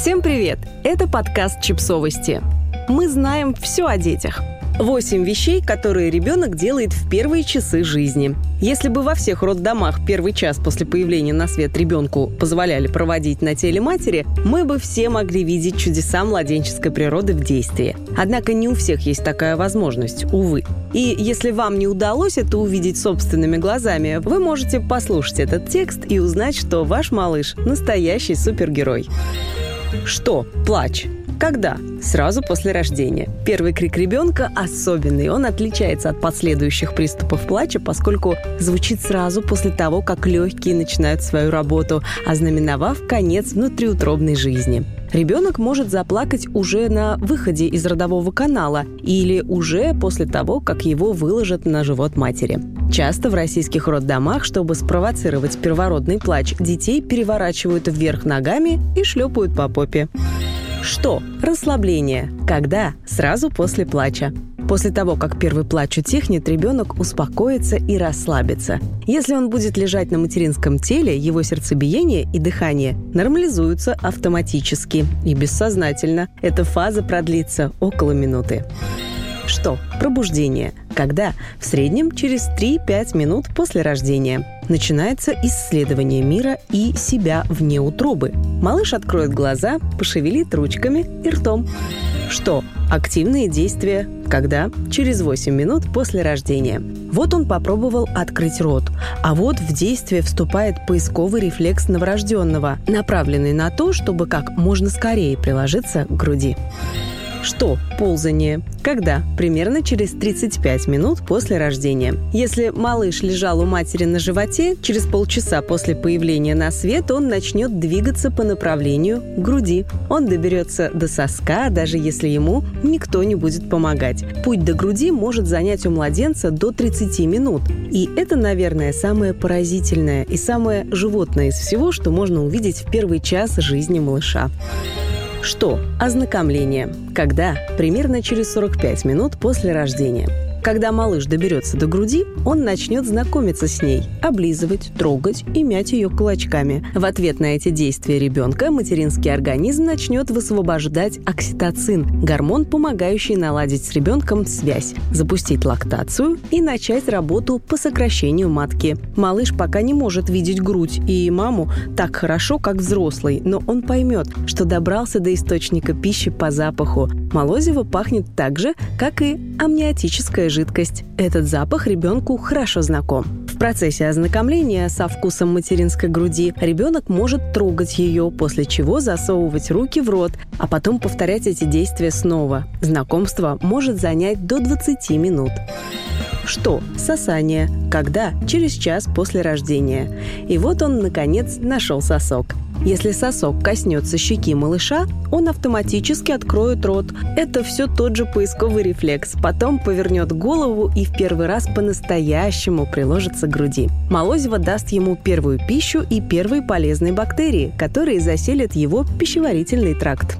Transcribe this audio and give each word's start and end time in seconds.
Всем 0.00 0.22
привет! 0.22 0.58
Это 0.82 1.06
подкаст 1.06 1.60
«Чипсовости». 1.60 2.40
Мы 2.88 3.06
знаем 3.06 3.52
все 3.52 3.84
о 3.84 3.98
детях. 3.98 4.40
Восемь 4.78 5.26
вещей, 5.26 5.62
которые 5.62 6.10
ребенок 6.10 6.56
делает 6.56 6.94
в 6.94 7.10
первые 7.10 7.44
часы 7.44 7.84
жизни. 7.84 8.34
Если 8.62 8.88
бы 8.88 9.02
во 9.02 9.14
всех 9.14 9.42
роддомах 9.42 10.00
первый 10.06 10.32
час 10.32 10.56
после 10.56 10.86
появления 10.86 11.34
на 11.34 11.46
свет 11.46 11.76
ребенку 11.76 12.28
позволяли 12.40 12.86
проводить 12.86 13.42
на 13.42 13.54
теле 13.54 13.82
матери, 13.82 14.24
мы 14.42 14.64
бы 14.64 14.78
все 14.78 15.10
могли 15.10 15.44
видеть 15.44 15.76
чудеса 15.76 16.24
младенческой 16.24 16.92
природы 16.92 17.34
в 17.34 17.44
действии. 17.44 17.94
Однако 18.16 18.54
не 18.54 18.68
у 18.68 18.74
всех 18.74 19.02
есть 19.02 19.22
такая 19.22 19.54
возможность, 19.58 20.24
увы. 20.32 20.64
И 20.94 21.14
если 21.18 21.50
вам 21.50 21.78
не 21.78 21.86
удалось 21.86 22.38
это 22.38 22.56
увидеть 22.56 22.98
собственными 22.98 23.58
глазами, 23.58 24.18
вы 24.22 24.38
можете 24.38 24.80
послушать 24.80 25.40
этот 25.40 25.68
текст 25.68 26.00
и 26.08 26.20
узнать, 26.20 26.56
что 26.56 26.84
ваш 26.84 27.10
малыш– 27.10 27.54
настоящий 27.58 28.34
супергерой. 28.34 29.06
Что? 30.04 30.46
Плач. 30.66 31.06
Когда? 31.38 31.78
Сразу 32.02 32.42
после 32.42 32.72
рождения. 32.72 33.30
Первый 33.46 33.72
крик 33.72 33.96
ребенка 33.96 34.50
особенный. 34.54 35.30
Он 35.30 35.46
отличается 35.46 36.10
от 36.10 36.20
последующих 36.20 36.94
приступов 36.94 37.46
плача, 37.46 37.80
поскольку 37.80 38.36
звучит 38.58 39.00
сразу 39.00 39.40
после 39.40 39.70
того, 39.70 40.02
как 40.02 40.26
легкие 40.26 40.74
начинают 40.74 41.22
свою 41.22 41.50
работу, 41.50 42.02
ознаменовав 42.26 43.06
конец 43.06 43.52
внутриутробной 43.52 44.36
жизни. 44.36 44.84
Ребенок 45.12 45.58
может 45.58 45.90
заплакать 45.90 46.46
уже 46.54 46.88
на 46.88 47.16
выходе 47.16 47.66
из 47.66 47.84
родового 47.86 48.30
канала 48.32 48.84
или 49.02 49.40
уже 49.40 49.94
после 49.94 50.26
того, 50.26 50.60
как 50.60 50.82
его 50.82 51.12
выложат 51.12 51.64
на 51.64 51.84
живот 51.84 52.16
матери. 52.16 52.60
Часто 52.90 53.30
в 53.30 53.34
российских 53.34 53.86
роддомах, 53.86 54.44
чтобы 54.44 54.74
спровоцировать 54.74 55.56
первородный 55.58 56.18
плач, 56.18 56.54
детей 56.58 57.00
переворачивают 57.00 57.86
вверх 57.86 58.24
ногами 58.24 58.80
и 58.96 59.04
шлепают 59.04 59.54
по 59.54 59.68
попе. 59.68 60.08
Что? 60.82 61.22
Расслабление. 61.40 62.32
Когда? 62.48 62.94
Сразу 63.06 63.48
после 63.48 63.86
плача. 63.86 64.32
После 64.68 64.90
того, 64.90 65.14
как 65.14 65.38
первый 65.38 65.64
плач 65.64 65.98
утихнет, 65.98 66.48
ребенок 66.48 66.98
успокоится 66.98 67.76
и 67.76 67.96
расслабится. 67.96 68.80
Если 69.06 69.34
он 69.34 69.50
будет 69.50 69.76
лежать 69.76 70.10
на 70.10 70.18
материнском 70.18 70.78
теле, 70.78 71.16
его 71.16 71.42
сердцебиение 71.42 72.28
и 72.32 72.38
дыхание 72.38 72.96
нормализуются 73.14 73.96
автоматически 74.00 75.06
и 75.24 75.34
бессознательно. 75.34 76.28
Эта 76.42 76.64
фаза 76.64 77.02
продлится 77.02 77.72
около 77.78 78.12
минуты. 78.12 78.64
Что? 79.46 79.78
Пробуждение. 79.98 80.72
Когда? 80.94 81.32
В 81.58 81.64
среднем 81.64 82.12
через 82.12 82.48
3-5 82.58 83.16
минут 83.16 83.46
после 83.54 83.82
рождения. 83.82 84.60
Начинается 84.68 85.32
исследование 85.42 86.22
мира 86.22 86.58
и 86.70 86.92
себя 86.96 87.44
вне 87.48 87.80
утробы. 87.80 88.32
Малыш 88.34 88.94
откроет 88.94 89.32
глаза, 89.32 89.78
пошевелит 89.98 90.54
ручками 90.54 91.06
и 91.24 91.30
ртом. 91.30 91.66
Что? 92.28 92.62
Активные 92.90 93.48
действия. 93.48 94.08
Когда? 94.28 94.70
Через 94.90 95.20
8 95.22 95.52
минут 95.52 95.92
после 95.92 96.22
рождения. 96.22 96.80
Вот 97.12 97.34
он 97.34 97.46
попробовал 97.46 98.08
открыть 98.14 98.60
рот, 98.60 98.84
а 99.22 99.34
вот 99.34 99.58
в 99.58 99.72
действие 99.72 100.22
вступает 100.22 100.76
поисковый 100.86 101.40
рефлекс 101.40 101.88
новорожденного, 101.88 102.78
направленный 102.86 103.52
на 103.52 103.70
то, 103.70 103.92
чтобы 103.92 104.28
как 104.28 104.50
можно 104.50 104.90
скорее 104.90 105.36
приложиться 105.36 106.04
к 106.04 106.16
груди. 106.16 106.56
Что? 107.42 107.78
Ползание. 107.98 108.60
Когда? 108.82 109.22
Примерно 109.36 109.82
через 109.82 110.10
35 110.10 110.86
минут 110.88 111.20
после 111.26 111.58
рождения. 111.58 112.14
Если 112.32 112.68
малыш 112.68 113.22
лежал 113.22 113.60
у 113.60 113.64
матери 113.64 114.04
на 114.04 114.18
животе, 114.18 114.76
через 114.80 115.06
полчаса 115.06 115.62
после 115.62 115.94
появления 115.94 116.54
на 116.54 116.70
свет 116.70 117.10
он 117.10 117.28
начнет 117.28 117.78
двигаться 117.78 118.30
по 118.30 118.42
направлению 118.42 119.20
к 119.20 119.38
груди. 119.38 119.86
Он 120.08 120.26
доберется 120.26 120.90
до 120.92 121.08
соска, 121.08 121.70
даже 121.70 121.98
если 121.98 122.28
ему 122.28 122.64
никто 122.82 123.22
не 123.22 123.34
будет 123.34 123.68
помогать. 123.70 124.24
Путь 124.44 124.64
до 124.64 124.74
груди 124.74 125.10
может 125.10 125.46
занять 125.46 125.86
у 125.86 125.90
младенца 125.90 126.50
до 126.50 126.72
30 126.72 127.20
минут. 127.20 127.62
И 127.90 128.08
это, 128.16 128.36
наверное, 128.36 128.92
самое 128.92 129.34
поразительное 129.34 130.24
и 130.24 130.36
самое 130.36 130.86
животное 130.90 131.48
из 131.48 131.54
всего, 131.54 131.92
что 131.92 132.10
можно 132.10 132.44
увидеть 132.44 132.82
в 132.82 132.90
первый 132.90 133.20
час 133.20 133.56
жизни 133.56 133.98
малыша. 133.98 134.50
Что? 135.42 135.80
Ознакомление. 135.98 136.92
Когда? 137.14 137.56
Примерно 137.78 138.22
через 138.22 138.52
45 138.52 139.04
минут 139.06 139.38
после 139.38 139.72
рождения. 139.72 140.49
Когда 140.62 140.92
малыш 140.92 141.24
доберется 141.24 141.78
до 141.78 141.86
груди, 141.86 142.24
он 142.44 142.64
начнет 142.64 143.06
знакомиться 143.06 143.66
с 143.66 143.80
ней, 143.80 144.02
облизывать, 144.20 144.92
трогать 144.98 145.44
и 145.54 145.62
мять 145.62 145.92
ее 145.92 146.10
кулачками. 146.10 146.84
В 146.94 147.04
ответ 147.06 147.40
на 147.40 147.56
эти 147.56 147.70
действия 147.70 148.18
ребенка 148.18 148.70
материнский 148.70 149.32
организм 149.32 149.84
начнет 149.84 150.30
высвобождать 150.30 151.18
окситоцин, 151.24 152.20
гормон, 152.22 152.66
помогающий 152.66 153.36
наладить 153.36 153.84
с 153.84 153.92
ребенком 153.92 154.44
связь, 154.44 154.94
запустить 155.12 155.64
лактацию 155.64 156.38
и 156.50 156.60
начать 156.60 157.08
работу 157.08 157.58
по 157.58 157.78
сокращению 157.78 158.50
матки. 158.50 158.98
Малыш 159.16 159.56
пока 159.56 159.80
не 159.80 159.94
может 159.94 160.28
видеть 160.28 160.60
грудь 160.60 161.00
и 161.08 161.30
маму 161.30 161.70
так 161.96 162.16
хорошо, 162.16 162.58
как 162.58 162.76
взрослый, 162.76 163.40
но 163.42 163.62
он 163.66 163.82
поймет, 163.82 164.26
что 164.46 164.66
добрался 164.66 165.20
до 165.20 165.32
источника 165.32 165.94
пищи 165.94 166.30
по 166.30 166.50
запаху. 166.50 167.08
Молозиво 167.32 167.84
пахнет 167.84 168.26
так 168.36 168.58
же, 168.58 168.74
как 168.98 169.22
и 169.22 169.40
амниотическая 169.58 170.49
жидкость. 170.50 171.04
Этот 171.16 171.46
запах 171.46 171.86
ребенку 171.86 172.36
хорошо 172.36 172.82
знаком. 172.82 173.24
В 173.48 173.58
процессе 173.58 174.08
ознакомления 174.08 174.88
со 174.88 175.08
вкусом 175.08 175.54
материнской 175.54 176.08
груди 176.08 176.52
ребенок 176.60 177.08
может 177.08 177.52
трогать 177.52 177.98
ее, 177.98 178.30
после 178.30 178.64
чего 178.64 179.00
засовывать 179.00 179.70
руки 179.70 180.00
в 180.00 180.10
рот, 180.10 180.32
а 180.58 180.66
потом 180.66 180.98
повторять 180.98 181.46
эти 181.46 181.64
действия 181.64 182.10
снова. 182.10 182.66
Знакомство 182.82 183.58
может 183.62 184.00
занять 184.00 184.46
до 184.46 184.60
20 184.60 185.10
минут. 185.10 185.52
Что? 186.44 186.80
Сосание. 186.96 187.68
Когда? 187.90 188.32
Через 188.46 188.72
час 188.72 189.06
после 189.14 189.42
рождения. 189.42 190.18
И 190.48 190.58
вот 190.58 190.82
он, 190.82 191.00
наконец, 191.00 191.58
нашел 191.58 192.02
сосок. 192.02 192.46
Если 192.82 193.10
сосок 193.10 193.62
коснется 193.62 194.16
щеки 194.16 194.54
малыша, 194.54 195.06
он 195.30 195.48
автоматически 195.48 196.32
откроет 196.32 196.84
рот. 196.86 197.06
Это 197.36 197.62
все 197.62 197.86
тот 197.86 198.16
же 198.16 198.24
поисковый 198.24 198.82
рефлекс. 198.82 199.34
Потом 199.42 199.78
повернет 199.78 200.32
голову 200.32 200.90
и 200.96 201.04
в 201.04 201.12
первый 201.12 201.46
раз 201.46 201.68
по-настоящему 201.74 202.86
приложится 202.90 203.46
к 203.46 203.50
груди. 203.50 203.90
Молозиво 204.08 204.58
даст 204.58 204.88
ему 204.90 205.14
первую 205.14 205.60
пищу 205.68 206.02
и 206.08 206.22
первые 206.22 206.62
полезные 206.62 207.12
бактерии, 207.12 207.72
которые 207.78 208.20
заселят 208.20 208.74
его 208.74 209.04
пищеварительный 209.18 209.94
тракт. 209.94 210.38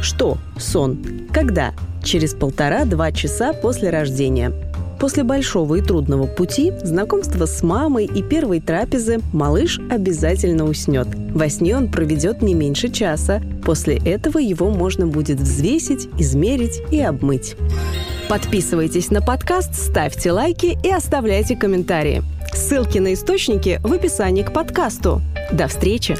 Что? 0.00 0.38
Сон. 0.58 0.98
Когда? 1.32 1.72
Через 2.02 2.34
полтора-два 2.34 3.12
часа 3.12 3.52
после 3.52 3.90
рождения. 3.90 4.52
После 4.98 5.24
большого 5.24 5.76
и 5.76 5.82
трудного 5.82 6.26
пути, 6.26 6.72
знакомства 6.82 7.46
с 7.46 7.62
мамой 7.62 8.06
и 8.06 8.22
первой 8.22 8.60
трапезы, 8.60 9.20
малыш 9.32 9.80
обязательно 9.90 10.64
уснет. 10.64 11.08
Во 11.34 11.48
сне 11.48 11.76
он 11.76 11.90
проведет 11.90 12.42
не 12.42 12.54
меньше 12.54 12.88
часа. 12.88 13.42
После 13.64 13.96
этого 13.96 14.38
его 14.38 14.70
можно 14.70 15.06
будет 15.06 15.40
взвесить, 15.40 16.08
измерить 16.18 16.82
и 16.90 17.00
обмыть. 17.00 17.56
Подписывайтесь 18.28 19.10
на 19.10 19.20
подкаст, 19.20 19.74
ставьте 19.74 20.32
лайки 20.32 20.78
и 20.82 20.90
оставляйте 20.90 21.56
комментарии. 21.56 22.22
Ссылки 22.52 22.98
на 22.98 23.12
источники 23.12 23.80
в 23.82 23.92
описании 23.92 24.42
к 24.42 24.52
подкасту. 24.52 25.20
До 25.52 25.66
встречи! 25.66 26.16